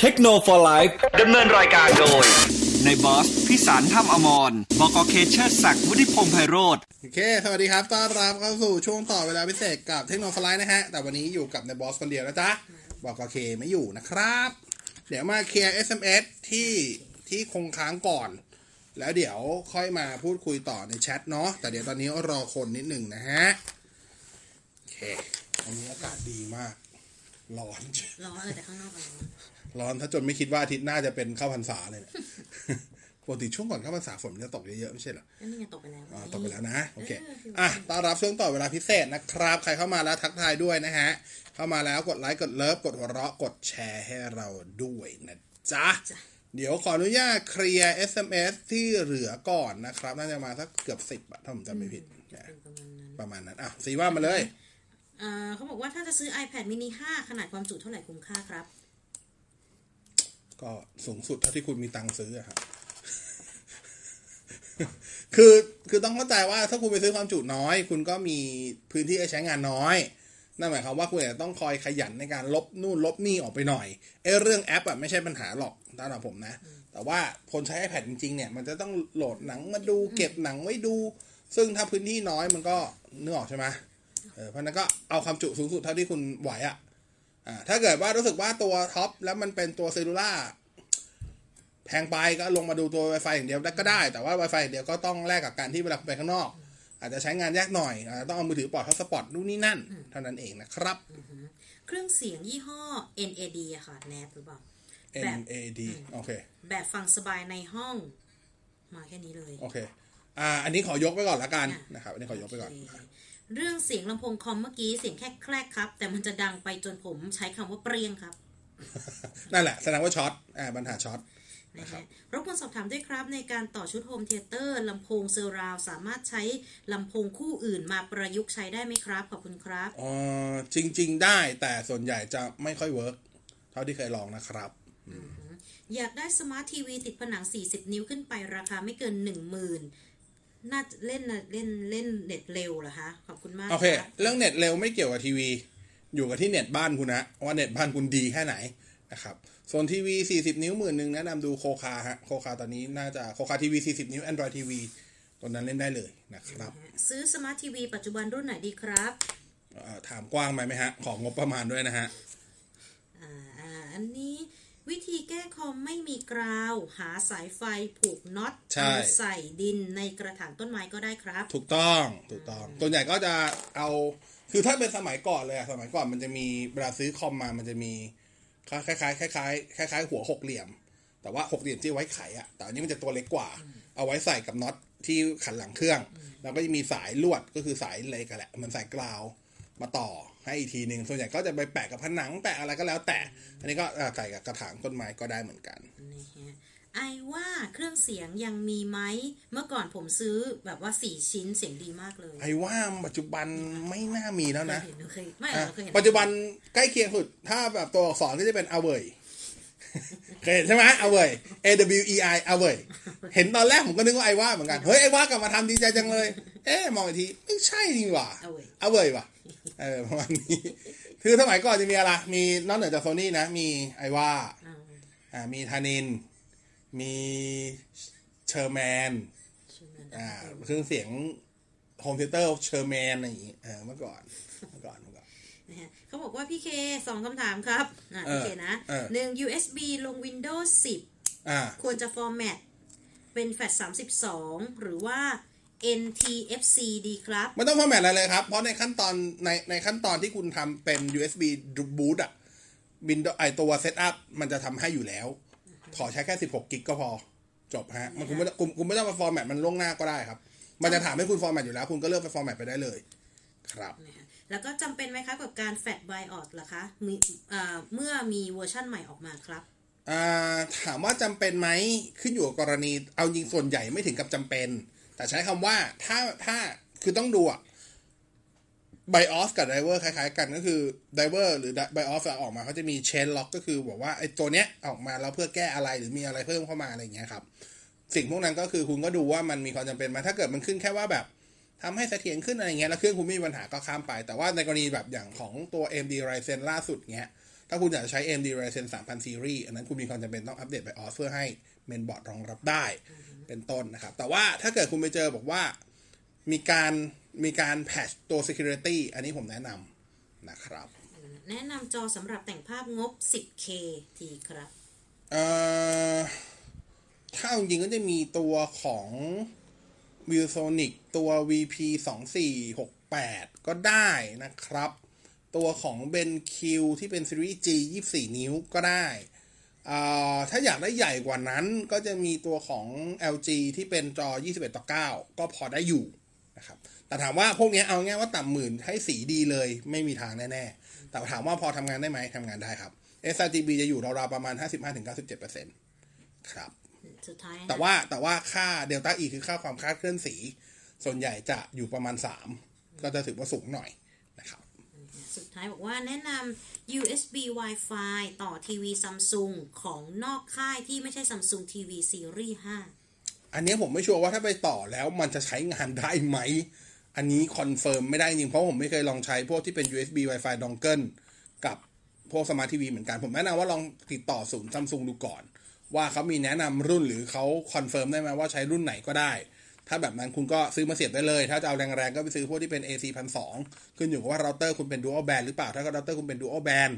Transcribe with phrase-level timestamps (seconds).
[0.00, 0.78] เทคโนโลยี
[1.20, 2.24] ดำเนินรายการโดย
[2.84, 12.50] ในบอสพิสารถ้ำอมรบกเคเชอร์ศักดิ์วุฒิพงษ์ไพโรธโอเค สวัสดีครับ ต้อนรับเข้าสู่ช่วงต่อเวลาพิเศษกับเทคโนโลยีนะฮะ แต่วันนี้อยู่กับในบอสคนเดียวนะจ๊ะ
[13.04, 14.50] บกเคไม่อยู่นะครับ
[15.08, 16.70] เดี๋ยวมาเคลียร์ SMS ที่
[17.28, 18.30] ที่คงค้างก่อน
[18.98, 19.38] แล้วเดี๋ยว
[19.72, 23.44] ค่อยมาพูดคุยต่อในแชทเนาะ แต่เดี๋ยวตอนนี้รอคนนิดหนึ่งนะฮะ
[24.76, 24.98] โอเค
[25.64, 26.74] วันนี้อากาศดีมาก
[27.58, 27.80] ร้อน
[28.24, 29.49] ร้อนเออแต่ข้างนอกมันร้อน
[29.80, 32.14] ร้อนถ้าจนไม่คิดว่าอาทิตย์หน้าจะเป็นข้าวพรรษาเลยเนี่ย
[33.24, 37.10] ปกติช่วงก่อนข้าวพรรษาฝนมันจะตกเยอะๆไม่ใช่เหรอแล้วนี่ไงตกไปแล้วอ่าตกไปแล้วนะโอเค
[37.60, 41.08] อะต้อนรับช่วงต่อเวลาพิเศษนะครับ ใครเข้ามาแล้วทักทายด้วยนะฮะ
[41.54, 44.48] เข้ามาแล้วกดไลค์กดเลิฟกดหัวเราะกดแชร์ให้เรา
[44.82, 45.38] ด้วยนะ
[45.72, 45.88] จ๊ะ
[46.56, 54.40] เดี๋ยวขออนุญาตเคลียร์ SMS ที่เหลือก่อนนะครับ น่าจะมาสักเกือบสิบอะถ้าผมจำไม่ผิดนะเป็นประมาณนั้นประมาณนั้นอะสีว่ามาเลย
[55.22, 58.64] อ่าเขาบอกว่าถ้าจะซื้อ iPad mini 5 ขนาดความจุเท่าไหร่คุ้มค่าครับ
[60.62, 60.70] ก็
[61.06, 62.58] สูงสุดเท่าที่คุณมีตังค์ซื้อครับ
[65.36, 65.54] คือ
[65.90, 68.38] คือต้องเข้าใจว่าถ้าคุณไปซื้อความจุน้อย คุณก็มี
[68.90, 69.96] พื้นที่ใช้งานน้อย
[70.58, 73.86] นั่นหมายความว่าคุณจะต้องคอยขยันในการลบนู่นลบนี่ออกไปหน่อย
[74.22, 76.54] ไอ้เรื่องแอปอะไม่ใช่ปัญหาหรอกสำหรับผมนะ
[76.92, 77.18] แต่ว่า
[77.52, 80.96] คนใช้ iPad จริงๆเนี่ยมันจะต้องโหลดหนังมาดูเก็บหนังไว้ดู
[81.56, 82.76] ซึ่งถ้าพื้นที่น้อยมันก็
[83.22, 83.66] เนึกอออกใช่ไหม
[84.34, 86.76] เออเพราะฉะนั้นก็เอาความจุสูงสุดเท่าที่คุณไหวอะ
[87.46, 90.32] อ่าถ้าเกิดว่ารู้สึกว่าตัวท็อปแล้วมันเป็นตัว cellular
[91.86, 96.48] แพงไปก็ลงมาดูตัว Wi-Fi อย่างเดียวได้ก็ได้ แต่ว่า Wi-Fi อย่างเดียวก็ต้องแลกกับการที่เวลาคุณไปข้างนอก
[97.00, 99.78] อาจจะใช้งานยากหน่อยอาจจะต้องเอามือถือปล่อย hotspot นู่นนี่นั่น
[100.10, 100.96] เท่านั้นเองนะครับ
[101.86, 102.82] เครื่องเสียงยี่ห้อ
[103.30, 104.58] NAD อะค่ะ NAD หรือเปล่า
[105.12, 105.80] แบบ N A D
[106.14, 106.30] โอเค
[106.68, 107.96] แบบฟังสบายในห้อง
[108.94, 109.76] มาแค่นี้เลย โอเค
[110.38, 118.34] อ่า อันนี้ขอยกไปก่อนละกันอะนะครับ อันนี้ขอยกไปก่อนโเคเรื่องเสียงลำโพงคอมเมื่อกี้เสียงแค่แครกครับ แต่มันจะดังไปจนผมใช้คำว่าเปรี้ยงครับ
[119.52, 121.20] นั่นแหละ แสดงว่าช็อตอ่าปัญหาช็อต
[121.78, 126.42] นะครัฮะบรบกวนสอบถามด้วยครับในการต่อชุด home theater ลำโพง surround สามารถใช้
[126.92, 130.10] ลำโพงคู่อื่นมาประยุกต์ใช้ได้ไหมครับ ขอบคุณครับอ๋อ
[130.74, 133.16] จริง ๆ ได้แต่ส่วนใหญ่จะไม่ค่อย work
[133.72, 134.70] เท่าที่เคยลองนะครับ
[135.94, 140.09] อยากได้สมาร์ททีวีติดผนัง 40 นิ้วขึ้นไปราคาไม่เกิน 10,000
[140.72, 145.48] น่าจะเล่นน่ะเล่นเล่นเน็ตเร็วเหรอคะขอบคุณมากโอเครับเรื่องเน็ตเร็วไม่เกี่ยวกับทีวี
[146.14, 148.54] อยู่กับที่เน็ตบ้านคุณนะว่าเน็ตบ้านคุณดีแค่ไหน
[149.12, 149.34] นะครับ
[149.70, 154.70] ส่วนทีวี 40 นิ้วหมื่นหนึ่งแนะนำดู Coocaa ฮะ Coocaa ตอนนี้น่าจะ Coocaa ทีวี 40 นิ้ว Android TV
[155.40, 156.70] ตัวนั้นเล่นได้เลยนะครับ
[157.08, 159.12] ซื้อสมาร์ททีวีปัจจุบันรุ่นไหนดีครับ
[159.74, 162.06] เอ่อถามกว้างไปไหมฮะ ของงบประมาณด้วยนะฮะ
[163.20, 164.34] อ่าอ่าอันนี้
[164.88, 167.62] วิธีแก้คอมไม่มีกราว หาสายไฟ
[167.98, 173.34] ผูกน็อตใช่ เอาใส่ดินในกระถางต้นไม้ก็ได้ครับ ถูกต้องถูกต้องตัวใหญ่ก็จะ
[173.76, 173.88] เอา
[174.52, 177.92] คือถ้าเป็นสมัยก่อนเลยอะสมัยก่อนมันจะมีเวลาซื้อคอมมามันจะมี
[178.68, 180.68] คล้ายคล้ายคล้ายคล้ายคล้ายคล้ายหัวหกเหลี่ยม
[181.22, 183.48] แต่ว่าหกเหลี่ยมที่ไว้ไขอะแต่อันนี้มันจะตัวเล็กกว่า
[183.96, 184.74] เอาไว้ใส่กับน็อต
[185.06, 186.00] ที่ขันหลังเครื่อง
[186.42, 189.22] แล้วก็จะมีสายลวดก็คือสายเหล็กอะแหละเหมันสายกราว
[189.80, 190.08] มาต่อ
[190.44, 193.18] ให้อีกทีหนึ่งส่วนใหญ่ก็จะไปแปะกับผนังแปะอะไรก็แล้วแต่
[193.60, 195.80] อันนี้ก็อ่าใส่กับกระถางต้นไม้ก็ได้เหมือนกัน
[196.14, 196.54] นะฮะ
[196.96, 197.00] ไอ
[197.32, 198.98] ว่าเครื่องเสียงยังมีไหม
[199.52, 200.36] เมื่อก่อนผมซื้อ
[200.66, 202.74] แบบว่าสี่ชิ้นเสียงดีมากเลย ไอ้ว่า
[203.06, 203.46] ปัจจุบัน
[203.88, 206.26] ไม่น่ามีแล้วนะเคยเห็นเคยไม่อะเราเคยเห็นปัจจุบัน
[206.74, 209.02] ใกล้เคียงสุด ถ้าแบบตัวอักษรก็จะเป็นอเวย
[210.42, 211.30] เคยเห็นใช่ไหมอเวย
[211.64, 211.66] A
[211.98, 212.76] W E I อเวย
[213.34, 216.26] เห็นตอนแรกผมก็นึกว่า Aiwa เหมือนกัน เฮ้ย Aiwa กลับมาทำดีใจจังเลย
[216.66, 219.24] เอ๊ะมองอีกทีไม่ใช่นี่หว่า เอาเว้ย Awei ว่ะ
[219.80, 220.58] เออประมาณนี้
[221.22, 223.66] คือสมัยก่อนจะมีอะไร มีนอกเหนือจากโซนี่นะ มี
[223.98, 224.30] Aiwa
[224.66, 224.76] อ่า
[225.32, 226.06] อ่ามีธานินทร์
[227.00, 227.14] มี
[228.48, 229.12] Sherman
[229.72, 230.26] ใช่ไหมอ่า
[230.64, 231.08] เครื่องเสียง
[232.00, 234.20] home theater Sherman อะไรอย่างงี้ เออเมื่อก่อน
[234.70, 234.98] เมื่อก่อน
[236.24, 236.68] บอกว่าพี่เค
[237.06, 240.70] สองคำถามครับอ่าเออพี่เคนะเออหนึ่ง USB ลง Windows
[241.48, 242.56] อ่า10 ควรจะ format
[243.34, 245.20] เป็น FAT32 หรือว่า
[246.00, 246.76] NTFS
[247.08, 249.14] ดีครับ ไม่ต้อง formatอะไรเลยครับ เพราะในขั้นตอน
[249.44, 251.42] ในในขั้นตอนที่คุณทำเป็น USB
[251.98, 252.30] boot อะ
[253.08, 255.26] บินไอตัว setup มันจะทำให้อยู่แล้ว
[255.96, 257.10] ขอใช้แค่ 16 กิ๊กก็พอ
[257.74, 260.38] จบฮะ มันคุณไม่ต้องคุณคุณไม่ต้องมา format มันล่วงหน้าก็ได้ครับ
[260.82, 262.98] มันจะถามให้คุณ format อยู่แล้ว คุณก็เลือกไป format ไปได้เลย
[263.74, 267.14] ครับนะฮะ แล้วก็จำเป็นไหมครับกับการ flash BIOS ล่ะคะมี
[267.50, 269.62] เอ่อเมื่อมีเวอร์ชั่นใหม่ออกมาครับ
[270.82, 271.68] ถามว่าจำเป็นไหม
[272.20, 274.68] ขึ้นอยู่กับกรณี เอาจริงส่วนใหญ่ไม่ถึงกับจำเป็น
[275.16, 276.56] แต่ใช้คำว่าถ้าถ้า
[277.02, 277.60] คือต้องดูอะ
[279.10, 280.80] BIOS กับ driver คล้ายๆกันก็คือ
[281.14, 287.42] driver หรือ BIOS ออกมาเขาจะมี changelog ก็คือบอกว่าไอ้ตัวเนี้ยออกมาแล้วเพื่อแก้อะไรหรือมีอะไรเพิ่มเข้ามาอะไรอย่างเงี้ยครับ
[288.14, 291.24] สิ่งพวกนั้นก็คือคุณก็ดูว่ามันมีความจำเป็นไหมถ้าเกิดมันขึ้นแค่ว่าแบบ
[291.82, 297.30] ทำให้เสถียรขึ้นอะไรเงี้ยแล้วเครื่องคุณไม่มีปัญหาก็ข้ามไป แต่ว่าในกรณีแบบอย่างของตัว AMD Ryzen ล่าสุดเงี้ย
[297.68, 301.46] ถ้าคุณอยากจะใช้ AMD Ryzen 3000 Series อันนั้นคุณมีความจำเป็นต้องอัปเดต BIOS เพื่อให้
[301.86, 302.84] เมนบอร์ดรองรับได้
[303.48, 305.62] เป็นต้นนะครับ แต่ว่าถ้าเกิดคุณไปเจอบอกว่า
[306.52, 306.92] มีการ
[307.44, 310.88] มีการแพทชตัว security อันนี้ผมแนะนำนะครับ
[311.50, 313.66] แนะนำจอสำหรับแต่งภาพงบ 10K
[314.18, 314.68] ทีครับ
[315.32, 315.44] เอ่
[316.16, 316.18] อ
[317.36, 319.08] ถ้าเอาจริงๆก็จะมีตัวของ
[320.30, 322.90] v i e w s o n i c ตัว VP 2 4 6
[323.24, 324.10] 8 ก็ได้
[324.44, 324.90] นะครับ
[325.56, 326.56] ตัวของ BenQ
[326.98, 327.68] ที่เป็นซีรีส์ G
[328.04, 329.06] 24 นิ้วก็ได้
[329.90, 332.86] อ่าถ้าอยากได้ใหญ่กว่านั้นก็จะมีตัวของ
[333.34, 336.04] LG ที่เป็นจอ 21 ต่อ 9 ก็พอได้อยู่
[336.58, 342.92] นะครับ แต่ถามว่าพวกนี้เอาง่ายว่าต่ำหมื่นให้สีดีเลยไม่มีทางแน่ ๆ แต่ถามว่าพอทำงานได้ไหมทำงานได้ครับ
[343.34, 344.54] sRGB จะอยู่ราวๆประมาณ
[345.72, 346.70] 55-97%ครับ
[347.28, 350.34] สุดท้ายนะแต่ว่าแต่ว่าค่าเดลต้า E คือค่าความคลาดเคลื่อนสี
[351.04, 352.14] ส่วนใหญ่จะอยู่ประมาณ
[352.58, 353.90] 3ก็จะถือว่าสูงหน่อย
[354.40, 359.52] นะครับสุดท้ายบอกว่าแนะนำ USB Wi-Fi ต่อทีวีซัมซุง
[359.82, 362.58] ของนอกค่ายที่ไม่ใช่ซัมซุงทีวีซีรีส์
[363.04, 366.38] 5อันเนี้ยผมไม่ชัวร์ว่าถ้าไปต่อแล้วมันจะใช้งานได้ไหม
[367.16, 371.02] อันนี้คอนเฟิร์มไม่ได้จริงเพราะผมไม่เคยลองใช้พวกที่เป็น USB Wi-Fi dongle
[371.66, 371.76] กับ
[372.32, 373.82] พวกสมาร์ททีวีเหมือนกัน ผมแนะนำว่าลอง
[374.12, 375.42] ติดต่อศูนย์ซัมซุงดูก่อน
[375.96, 379.32] ว่าเขามีแนะนำรุ่นหรือเขาคอนเฟิร์มได้ไหมว่าใช้รุ่นไหนก็ได้
[379.88, 386.94] ถ้าแบบนั้นคุณก็ซื้อมาเสียบได้เลย ถ้าจะเอาแรงๆ ก็ไปซื้อพวกที่เป็น AC 1 2 0 0ขึ้นอยู่กับว่าเราเตอร์คุณเป็น dual band หรือเปล่า ถ้าเราเตอร์คุณเป็น dual band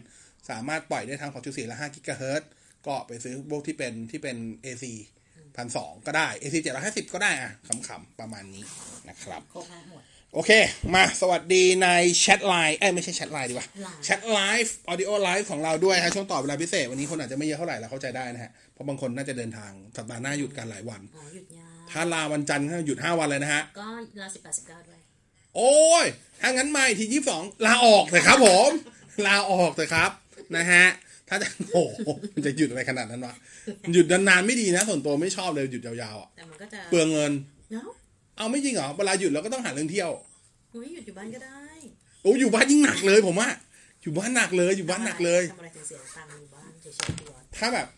[0.51, 2.43] สามารถปล่อยได้ทั้ง 2.4 และ5 GHz
[2.87, 4.85] ก็ไปซื้อพวกที่เป็นที่เป็น AC
[5.57, 8.65] พันสองก็ได้ AC เจ็ดร้อยห้าสิบก็ได้อะขำๆ ประมาณนี้
[9.09, 10.03] นะครับครบหมด
[10.35, 10.51] โอเค
[10.95, 11.89] มาสวัสดีใน
[12.21, 23.89] แชทไลน์เอ้ยไม่ใช่แชทไลน์ดีกว่า Line แชทไลฟ์ audio live ของเราด้วยฮะช่วงต่อเวลาพิเศษ วันนี้คนอาจจะไม่เยอะเท่าไหร่เราเข้าใจได้นะฮะ เพราะบางคนน่าจะเดินทางสัปดาห์หน้าหยุดกันหลายวันอ๋อหยุดยาวถ้าลาวันจันทร์ก็หยุด5วันเลยนะฮะ ก็
[24.21, 24.99] ลาสิบแปดสิบเก้าด้วย
[25.57, 26.07] โอ้ย
[26.41, 28.71] ถ้างั้นมาอีกทียี่สิบสองลาออกเลยครับผม
[29.27, 30.11] ลาออกเลยครับ
[30.57, 30.85] นะฮะ
[31.29, 31.97] ถ้าจะโอ้โห
[32.35, 33.35] มันจะหยุดอะไรขนาดนั้นวะ
[33.93, 37.33] หยุดนานๆไม่ดีนะส่วนตัวไม่ชอบเลยหยุดยาวๆอะแต่มันก็จะเปลืองเงิน
[38.43, 40.11] เนาะเอาไม่จริงเหรอเวลาหยุดเราก็ต้องหาเรื่องเที่ยว
[40.75, 41.61] อุ้ยหยุดอยู่บ้านก็ได้
[42.23, 43.49] โอ้อยู่บ้านยิ่งหนักเลยผมว่า
[44.03, 47.89] อยู่บ้านหนักเลยอยู่บ้านหนักเลยทำอะไรถึงเสียตังค์อยู่บ้านเฉยๆตัวถ้าแบบ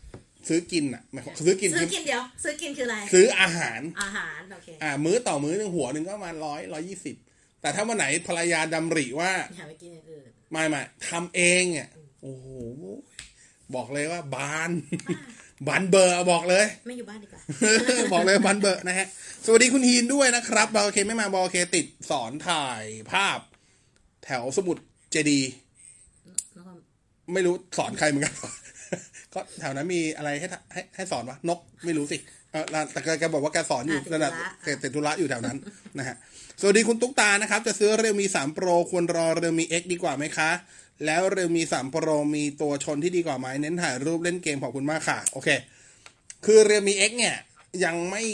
[0.48, 7.16] ซื้อกินอะหมายความซื้อกินซื้คืออกินเดี๋ยวซื้อกินคืออะไรซื้ออาหารอาหารโอเคอ่ามื้อต่อมื้อหนึ่งหัวหนึ่งก็ประมาร้อยร้อยี่สิบ
[7.60, 11.88] แต่ถ้าวันไหนภรรยาดำริว่าอย่าไปกินอย่างอื่นไม่ไม่ทำเองเนี่ย
[12.22, 12.46] โอ้โห
[13.74, 14.70] บอกเลยว่าบาน
[15.68, 17.40] บานเบอร์บอกเลย ไม่อยู่บ้านดีกว่า
[18.12, 19.06] บอกเลยบานเบอร์นะฮะ
[19.44, 23.38] สวัสดีคุณฮีนด้วยนะครับบอลเคไม่มาบอลเคติดสอนถ่ายภาพ
[24.24, 24.76] แถวสมุด
[25.10, 25.40] เจดี
[26.54, 26.72] แล้วก็
[27.32, 28.34] ไม่รู้สอนใครเหมือนกัน
[29.34, 32.18] ก็แถวนั้นมีอะไรให้ทให้ให้สอนวะนกไม่รู้สิ
[32.50, 34.32] เออแต่แกแกบอกว่าแกสอนอยู่ระดับ
[34.64, 35.56] แกเสร็จธุระอยู่แถวนั้น
[35.98, 36.16] นะฮะ
[36.60, 40.50] สวัสดีคุณตุ๊กตานะครับ จะซื้อเร l มี3 Pro ควรรอเร l มี X ดีกว่าไหมคะ
[41.06, 45.48] แล้วเร l มี3 Pro มีตัวชนที่ดีกว่าไหมเน้นถ่ายรูปเล่นเกมขอบคุณมากค่ะ โอเค
[46.44, 47.36] คือเร l มี X เนี่ย
[47.84, 48.24] ยังไม่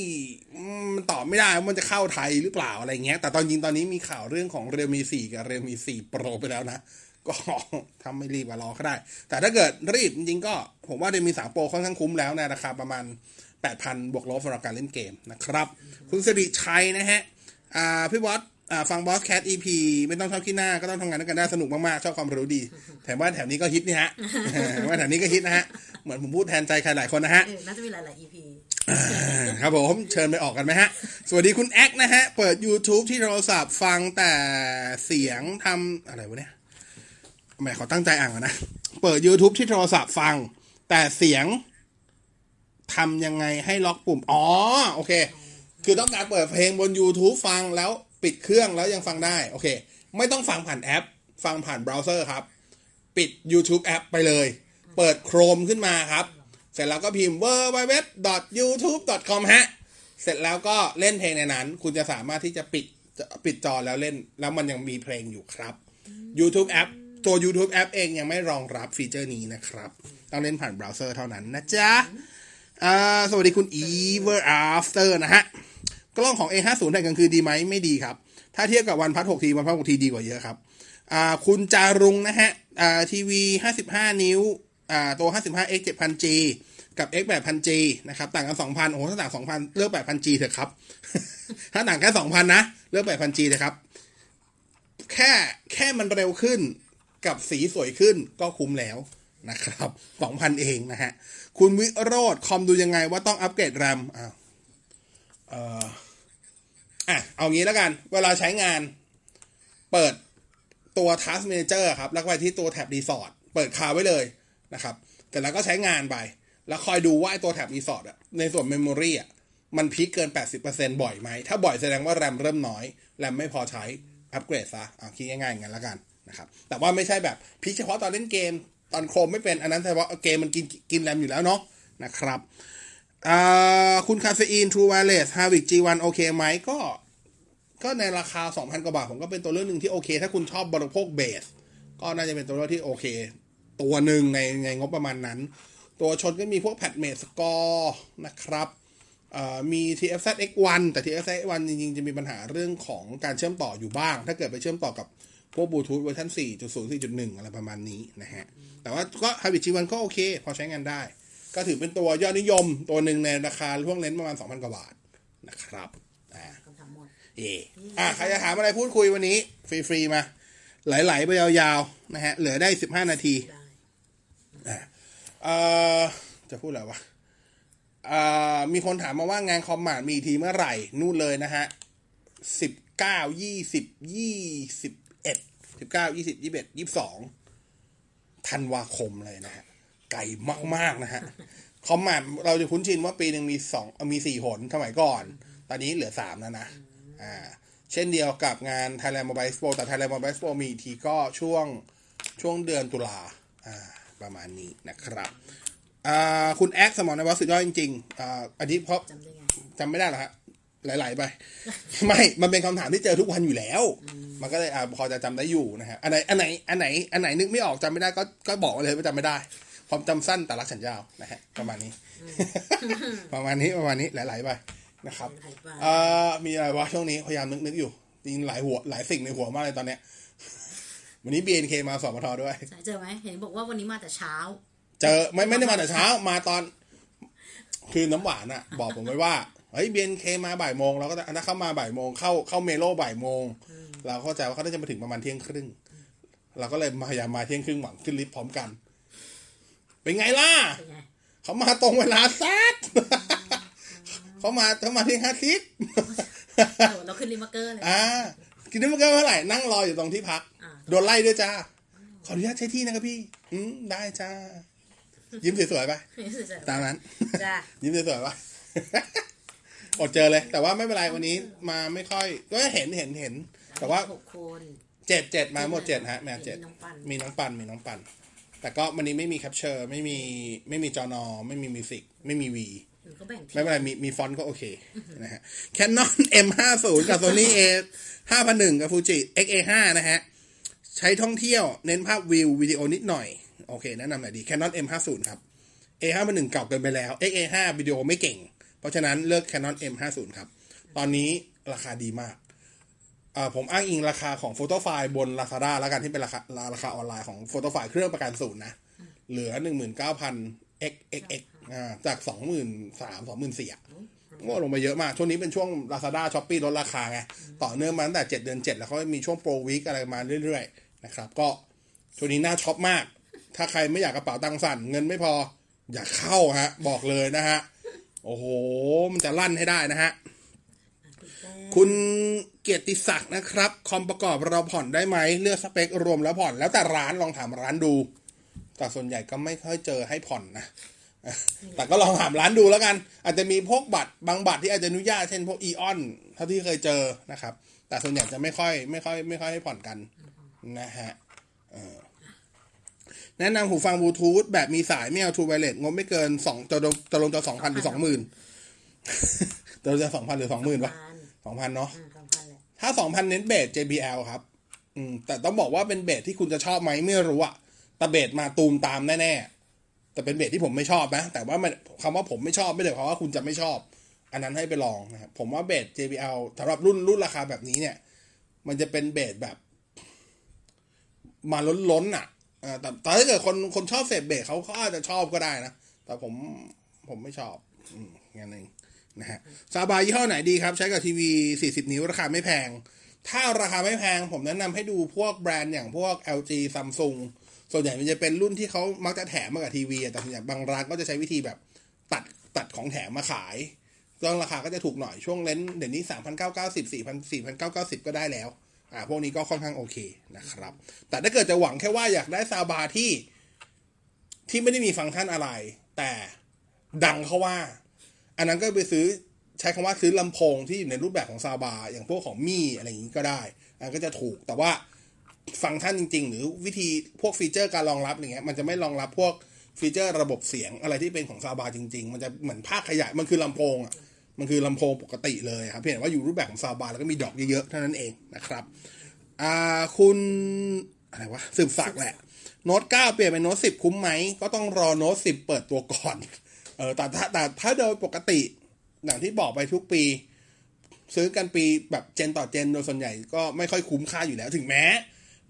[0.94, 6.82] มันตอบไม่ได้ว่ามันจะเข้าไทยหรือเปล่าอะไรเงี้ย แต่ตอนจริงตอนนี้มีข่าวเรื่องของเร l มี4กับเร l มี4 Pro ไปแล้วนะ
[7.28, 7.34] ก็
[8.02, 8.94] ทำไม่รีบมารอก็ได้
[9.28, 10.54] แต่ถ้าเกิดรีบจริงก็
[10.88, 13.04] ผมว่าเร l มี3 Pro ค่อนข้างคุ้มแล้วในราคาประมาณ
[13.60, 15.66] 8,000บวกลบสำหรับการเล่นเกมนะครับ
[16.10, 17.20] คุณสิริชัยนะฮะ
[17.76, 18.40] อ่าพี่บอส
[18.90, 19.76] ฟังพอดแคสต์ EP
[20.08, 22.62] ไม่ต้องชอบขี้หน้าก็ต้องทำงานด้วยกันได้สนุกมากๆ ชอบความรู้ดี
[23.04, 24.10] แถมว่าแถวนี้ก็ฮิตนี่ฮะ
[24.52, 25.64] แถมว่าแถวนี้ก็ฮิตนะฮะ
[26.02, 28.34] เหมือนผมพูดแทนใจใครหลายคนนะฮะเออน่าจะมีหลายๆ EP
[29.60, 30.88] ครับผมเชิญไปออกกันไหมฮะ
[31.28, 34.32] สวัสดีคุณแอคนะฮะ เปิด YouTube ที่โทรศัพท์ฟังแต่
[35.04, 36.52] เสียงทำอะไรวะเนี่ย
[37.60, 38.54] แหมขอตั้งใจอ่านก่อนนะ
[39.02, 40.34] เปิด YouTube ที่โทรศัพท์ฟัง
[40.90, 41.44] แต่เสียง
[42.94, 44.44] ทำยังไงให้ล็อกปุ่ม อ๋อ
[44.94, 45.12] โอเค
[45.84, 47.90] คือต้องการเปิดเพลงบน YouTube ฟังแล้ว
[48.22, 49.66] ปิดเครื่องแล้วยังฟังได้ โอเค
[50.16, 51.04] ไม่ต้องฟังผ่านแอป
[51.44, 52.42] ฟังผ่านเบราว์เซอร์ครับ
[53.16, 54.46] ปิด YouTube แอปไปเลย
[54.96, 56.26] เปิด Chrome ขึ้นมาครับ
[56.74, 59.64] เสร็จแล้วก็พิมพ์ www.youtube.com ฮะ
[60.22, 62.84] เสร็จแล้วก็เล่นเพลงในนั้น คุณจะสามารถที่จะปิด
[63.44, 65.74] ปิดจอแล้วเล่น แล้วมันยังมีเพลงอยู่ครับ
[66.40, 66.88] YouTube แอป
[67.26, 69.90] ตัว YouTube แอปเองยังไม่รองรับฟีเจอร์นี้นะครับ
[70.30, 71.92] ต้องเล่นผ่านเบราว์เซอร์เท่านั้นนะจ๊ะ
[73.30, 75.42] สวัสดีคุณ Ever After นะฮะ
[76.16, 78.16] กล้องของ A50 ในกลางคืนดีไหมไม่ดีครับ
[78.56, 80.56] ถ้าเทียบกับวันพัด6ทีวันพัด6ทีดีกว่าเยอะครับ
[81.46, 82.50] คุณจารุงนะฮะ
[82.80, 83.42] อ่าทีวี
[83.82, 84.40] 55 นิ้ว
[84.92, 86.26] อ่าตัว 55x 7000G
[86.98, 87.68] กับ x 8000G
[88.08, 90.68] นะครับ ต่างกัน 2,000 โอ้โหถ้าต่าง 2,000 เลือก 8000G เถอะครับ
[91.74, 93.74] ถ้าต่างแค่ 2,000 นะ เลือก 8000G เถอะครับ
[95.12, 95.30] แค่
[95.72, 96.60] แค่มันเร็วขึ้น
[97.26, 98.96] กับสีสวยขึ้นก็คุ้มแล้ว
[99.50, 99.90] นะครับ
[100.26, 101.10] 2,000 เองนะฮะ
[101.58, 104.32] คุณวิโรธคอมดูยังไงว่าต้องอัปเกรดแรมอ้าว
[105.50, 105.84] เอ่อ
[107.08, 108.80] อะเอางี้แล้วกัน เวลาใช้งาน
[109.92, 110.12] เปิด
[110.98, 114.24] ตัว Task Manager ครับ แล้วไปที่ตัวแท็บ Resource เปิดคาไว้เลย
[114.74, 114.94] นะครับ
[115.30, 116.16] แต่แล้วก็ใช้งานไป
[116.68, 119.28] แล้วคอยดูว่าไอ้ตัวแท็บ resource อะในส่วน memory อะ
[119.76, 120.28] มัน peak เกิน
[120.66, 122.84] 80%บ่อยไหม ถ้าบ่อยแสดงว่าแรมเริ่มน้อย
[123.18, 123.84] แรมไม่พอใช้
[124.34, 125.96] อัปเกรดซะอะคิดง่ายๆอย่างนั้นแล้วกัน
[126.28, 128.52] นะครับ แต่ว่าไม่ใช่แบบพีคเฉพาะตอนเล่นเกม
[128.92, 131.60] ตอนโครมไม่เป็น อันนั้นเฉพาเกมมันกินกินแรมอยู่แล้วเนาะ
[132.04, 132.40] นะครับ
[134.08, 136.78] คุณคาเฟอีน True Wireless Havik G1 โอเคไหมก็
[137.82, 141.44] ก็ในราคา 2,000 กว่าบาท ผมก็เป็นตัวเลือกหนึ่งที่โอเค ถ้าคุณชอบบริโภคเบส
[142.00, 143.04] ก็น่าจะเป็นตัวเลือกที่โอเค
[143.82, 145.38] ตัวหนึ่งในในงบประมาณนั้น
[146.00, 147.94] ตัวชนก็มีพวกแพดเม s สกอร์
[148.26, 148.68] นะครับ
[149.32, 155.06] เอ่อมี TFZ X1 แต่ TFZ X1 จริงๆ จะมีปัญหาเรื่องของการเชื่อมต่ออยู่บ้าง ถ้าเกิดไปเชื่อมต่อกับ
[155.54, 158.44] พวกบลูทูธเวอร์ชัน4.0 4.1 อะไรประมาณนี้นะฮะ
[158.82, 161.00] แต่ว่าก็ Havik G1 ก็โอเค พอใช้งานได้
[161.54, 164.94] ก็ถือเป็นตัวยอดนิยมตัวหนึ่งในราคาช่วงเลนส์ประมาณ 2,000 กว่าบาท
[165.48, 165.88] นะครับ
[166.34, 167.54] อ่าคำถามหมดเย่
[167.98, 169.36] อะใครจะถามอะไรพูดคุยวันนี้
[169.68, 170.22] ฟรีๆมา
[170.86, 173.34] ไหลๆไปยาวๆนะฮะ เหลือได้ 15 นาที
[174.66, 174.76] ได้
[175.44, 175.56] เอ่
[176.00, 176.02] อ
[176.50, 176.98] จะพูดอะไรวะ
[178.06, 178.20] เอ่
[178.56, 181.64] อมีคนถามมาว่างานคอมมาดมีทีเมื่อไหร่นู่นเลยนะฮะ
[182.60, 183.84] สิบเก้ายี่สิบ
[184.16, 184.38] ยี่
[184.82, 184.92] สิบ
[185.22, 185.38] เอ็ด
[185.80, 187.18] สิบเก้ายี่สิบยี่สิบเอ็ดยี่สิบสอง
[188.48, 189.64] ธันวาคมเลยนะฮะ
[190.12, 190.20] ไกล
[190.76, 191.22] มากๆนะฮะ
[191.86, 195.24] คอมมาดเราจะคุ้นชินว่าปีหนึ่งมีสองมีสี่หนสมัยก่อน
[195.68, 196.66] ตอนนี้เหลือสามแล้วนะ
[197.22, 197.46] อ่า
[197.92, 201.66] เช่นเดียวกับงาน Thailand Mobile Expo แต่ Thailand Mobile Expo มีอีกทีก็ช่วง
[202.42, 203.18] ช่วงเดือนตุลา
[203.66, 203.88] อ่า
[204.22, 205.30] ประมาณนี้นะครับ
[206.06, 209.42] อ่าคุณแอคสมองในวัดสุดยอดจริงๆอ่าอันนี้เพราะจำได้ไง
[209.78, 210.32] จำไม่ได้หรอฮะ
[210.84, 211.22] ไหลๆไป
[212.06, 213.82] ไม่ มันเป็นคำถามที่เจอทุกวันอยู่แล้ว
[214.42, 219.36] มันก็เลยอ่าพอจะจำได้อยู่นะฮะ อันไหน อันไหน อันไหน อันไหนนึกไม่ออกจำไม่ได้ก็ ก็บอกมาเลยว่าจำไม่ได้
[219.90, 221.92] ความจำสั้นแต่รักฉันยาวนะฮะประมาณนี้
[223.34, 224.50] ประมาณนี้ประมาณนี้ไหลๆไป
[225.06, 225.92] นะครับไหลไปเอ่
[226.26, 227.90] อมีอะไรวะช่วงนี้พยายามนึกนึกอยู่
[228.24, 229.98] จริงหลายหัวหลายสิ่งในหัวมากเลยตอนเนี้ย
[231.24, 234.34] วันนี้ BNK มาสอบปทด้วยใช่เจอไหมเห็นบอกว่าวันนี้มาแต่เช้า
[235.00, 236.62] เจอไม่ไม่ได้มาแต่เช้ามาตอน
[237.92, 239.34] คือน้ำหวานอะบอกผมไว้ว่า
[239.72, 243.44] เฮ้ยเบียนเคมาบ่ายโมงเราก็จะถ้าเข้ามาบ่ายโมงเข้าเข้าเมโลบ่ายโมง
[244.06, 245.66] เราเข้าใจว่าเขาน่าจะมาถึงประมาณเที่ยงครึ่ง
[246.58, 248.68] เราก็เลยพยายามมาเที่ยงครึ่งหวังขึ้นลิฟต์พร้อมกัน
[250.02, 250.96] เป็นไงล่ะเป็นไง
[251.42, 252.42] เขามาตรงเวลาแซ
[252.72, 252.74] ด
[254.40, 255.60] เขามาเขามาเที่ยงห้าสิบ
[256.78, 258.02] เออเราขึ้นริมเกอร์เลยอ่า
[258.70, 261.50] กินได้เมื่อกี้เท่าไหร่นั่งรออยู่ตรงที่พักอ่าโดนไล่ด้วยจ้า
[262.26, 263.18] ขออนุญาตใช้ที่นะครับพี่
[263.52, 264.30] อืมได้จ้า
[265.44, 265.92] ยิ้มสวยๆไป
[266.68, 266.96] ตามนั้น
[267.44, 268.34] จ้ายิ้มสวยๆวะ
[270.00, 271.36] อดเจอเลย แต่ว่าไม่เป็นไรวันนี้
[271.68, 273.34] มาไม่ค่อย ก็เห็นเห็นเห็น
[273.78, 274.60] แต่ว่าหกคน
[275.08, 277.98] เจ็ดเจ็ดมาหมดเจ็ดฮะแมวเจ็ดมีน้องปันมีน้องปันมีน้องปัน
[278.60, 280.18] แต่ก็วันนี้ไม่มีแคปเชอร์ไม่มี
[280.68, 282.68] ไม่มีจอนอ ไม่มีมิวสิกไม่มีวี
[283.04, 284.62] หรือเขาแบ่งทีไม่เป็นไรมีมีฟอนต์ก็โอเค
[285.22, 285.40] นะฮะ
[285.76, 286.10] Canon
[286.46, 290.18] M50 กับ Sony A5100 กับ Fuji XA5 นะฮะ
[290.98, 293.28] ใช้ท่องเที่ยวเน้นภาพวิววิดีโอนิดหน่อย
[293.68, 295.38] โอเค แนะนำหน่อยดี Canon M50 ครับ
[296.02, 298.38] A51 เก่าเกินไปแล้ว XA5 วิดีโอไม่เก่ง
[298.78, 300.48] เพราะฉะนั้นเลือก Canon M50 ครับ
[300.96, 301.28] ตอนนี้
[301.72, 302.49] ราคาดีมากอ่า
[303.54, 306.40] ผมอ้างอิงราคาของ Fotofile บน Lazada แล้วกันที่เป็นราคา
[306.74, 308.72] ราคาออนไลน์ของโฟโต้ไฟเครื่องประกันศูนย์นะ
[309.30, 309.52] เหลือ
[310.16, 312.28] 19,000 xxx อ่าจาก 23,000
[312.98, 313.80] 24,000อะ
[314.48, 317.20] ก็ลงไปเยอะมาก ช่วงนี้เป็นช่วง Lazada s h o p e e ลดราคาไง
[317.62, 321.48] ต่อเนื่องมาตั้งแต่ 7 เดือน 7 แล้วเขามีช่วงโปรวีคอะไรมาเรื่อยๆ นะครับ ก็
[322.16, 323.04] ช่วงนี้น่าช็อปมาก
[323.56, 325.32] ถ้าใครไม่อยากกระเป๋าตังค์สั่น เงินไม่พอ
[325.92, 327.58] อย่าเข้าฮะ บอกเลยนะฮะ
[328.24, 328.44] โอ้โห
[329.12, 330.10] มันจะลั่นให้ได้นะฮะ
[331.74, 331.90] คุณ
[332.62, 337.92] เกียรติศักดิ์นะครับ คอมประกอบเราผ่อนได้ไหมเลือกสเปครวมแล้วผ่อน แล้วแต่ร้านลองถามร้านดู
[338.78, 340.66] แต่ส่วนใหญ่ก็ไม่ค่อยเจอให้ผ่อนนะ
[341.76, 345.98] แต่ก็ลองถามร้านดูแล้วกัน อาจจะมีพวกบัตรบางบัตรที่อาจจะอนุญาตเช่นพวกอีออน
[346.34, 347.02] เท่าที่เคยเจอ
[347.32, 347.52] นะครับ
[347.88, 349.98] แต่ส่วนใหญ่จะไม่ค่อยไม่ค่อย ไม่ค่อยให้ผ่อนกัน
[350.78, 351.12] นะฮะ
[351.72, 351.96] เออ
[353.38, 358.20] แนะนำหูฟังบลูทูธแบบมีสายไม่เอาทูไวเลสงบไม่เกินสองจะลงจะลงจะสองพันหรือสองหมื่น
[359.82, 361.90] จะลงจะสองพันหรือสองหมื่นวะพันสองพันเนาะ
[362.80, 364.42] ถ้าสองพันเน้นเบส JBL ครับ
[364.96, 367.54] อืม แต่ต้องบอกว่าเป็นเบสที่คุณจะชอบไหมไม่รู้อะ
[367.98, 371.72] แต่เบสมาตูมตามแน่ๆ แต่เป็นเบสที่ผมไม่ชอบนะ แต่ว่ามัน
[372.02, 373.78] คำว่าผมไม่ชอบไม่ได้หมายความว่าคุณจะไม่ชอบ
[374.32, 377.96] อันนั้นให้ไปลองนะครับ ผมว่าเบส JBL สำหรับรุ่นรุ่นราคาแบบนี้เนี่ย
[378.66, 379.56] มันจะเป็นเบสแบบ
[381.52, 382.26] มาล้นล้นๆอะ
[382.64, 385.72] อ่าแต่แต่ถ้าเกิดคนคนชอบเสพเบสเขาเขาอาจจะชอบก็ได้นะ
[386.04, 386.34] แต่ผม
[387.08, 387.56] ผมไม่ชอบ
[387.94, 388.66] อืมงั้นเอง
[389.20, 389.38] นะฮะ
[389.74, 392.68] ซาบายี่ห้อไหนดีครับ ใช้กับทีวี 40 นิ้วราคาไม่แพง
[393.28, 397.16] ถ้าราคาไม่แพง ผมแนะนำให้ดูพวกแบรนด์อย่างพวก LG Samsung
[397.72, 401.58] ส่วนใหญ่มันจะเป็นรุ่นที่เขามักจะแถมมากับทีวีแต่ส่วนใหญ่บางร้านก็จะใช้วิธีแบบ
[402.12, 402.22] ตัด
[402.56, 403.56] ตัดของแถมมาขาย
[404.22, 406.02] ก็ราคาก็จะถูกหน่อยช่วงเลนส์เดี๋ยวนี้
[406.48, 408.48] 3,990 4,000 4,990 ก็ได้แล้ว
[408.92, 409.96] อ่าพวกนี้ก็ค่อนข้างโอเค
[410.36, 410.72] นะครับ
[411.08, 413.10] แต่ถ้าเกิดจะหวังแค่ว่าอยากได้ซาวบาที่
[414.50, 415.48] ที่ไม่ได้มีฟังก์ชันอะไร
[415.98, 416.10] แต่
[417.04, 417.56] ดังเขาว่า
[418.40, 419.06] อันนั้นก็ไปซื้อ
[419.60, 423.40] ใช้คำว่าซื้อลำโพงที่อยู่ในรูปแบบของซาบาอย่างพวกของมี่อะไรอย่างนี้ก็ได้
[423.78, 424.70] อันก็จะถูกแต่ว่า
[425.62, 426.88] ฟังก์ชันจริง ๆ หรือวิธี
[427.20, 429.34] พวกฟีเจอร์การรองรับอย่างเงี้ยมันจะไม่รองรับพวก
[429.80, 433.94] ฟีเจอร์ระบบเสียงอะไรที่เป็นของซาบาจริง ๆ มันจะเหมือนภาคขยายมันคือลำโพงอะ
[434.38, 438.64] มันคือลำโพงปกติเลยครับเพียงแต่ว่าอยู่รูปแบบของซาบาแล้วก็มีดอกเยอะๆเท่านั้นเองนะครับ
[439.42, 440.18] อ่าคุณ
[441.10, 442.14] อะไรวะสืบศักแหละ
[442.64, 446.16] โน้ตเก้าเปลี่ยนเป็นโน้ตสิบคุ้มไหมก็ต้องรอโน้ตสิบเปิดตัวก่อน
[446.80, 448.40] เออแต่ถ้าแต่ถ้าโดยปกติ
[449.04, 450.02] อย่างที่บอกไปทุกปี
[451.14, 454.84] ซื้อกันปีแบบเจนต่อเจนโดยส่วนใหญ่ก็ไม่ค่อยคุ้มค่าอยู่แล้วถึงแม้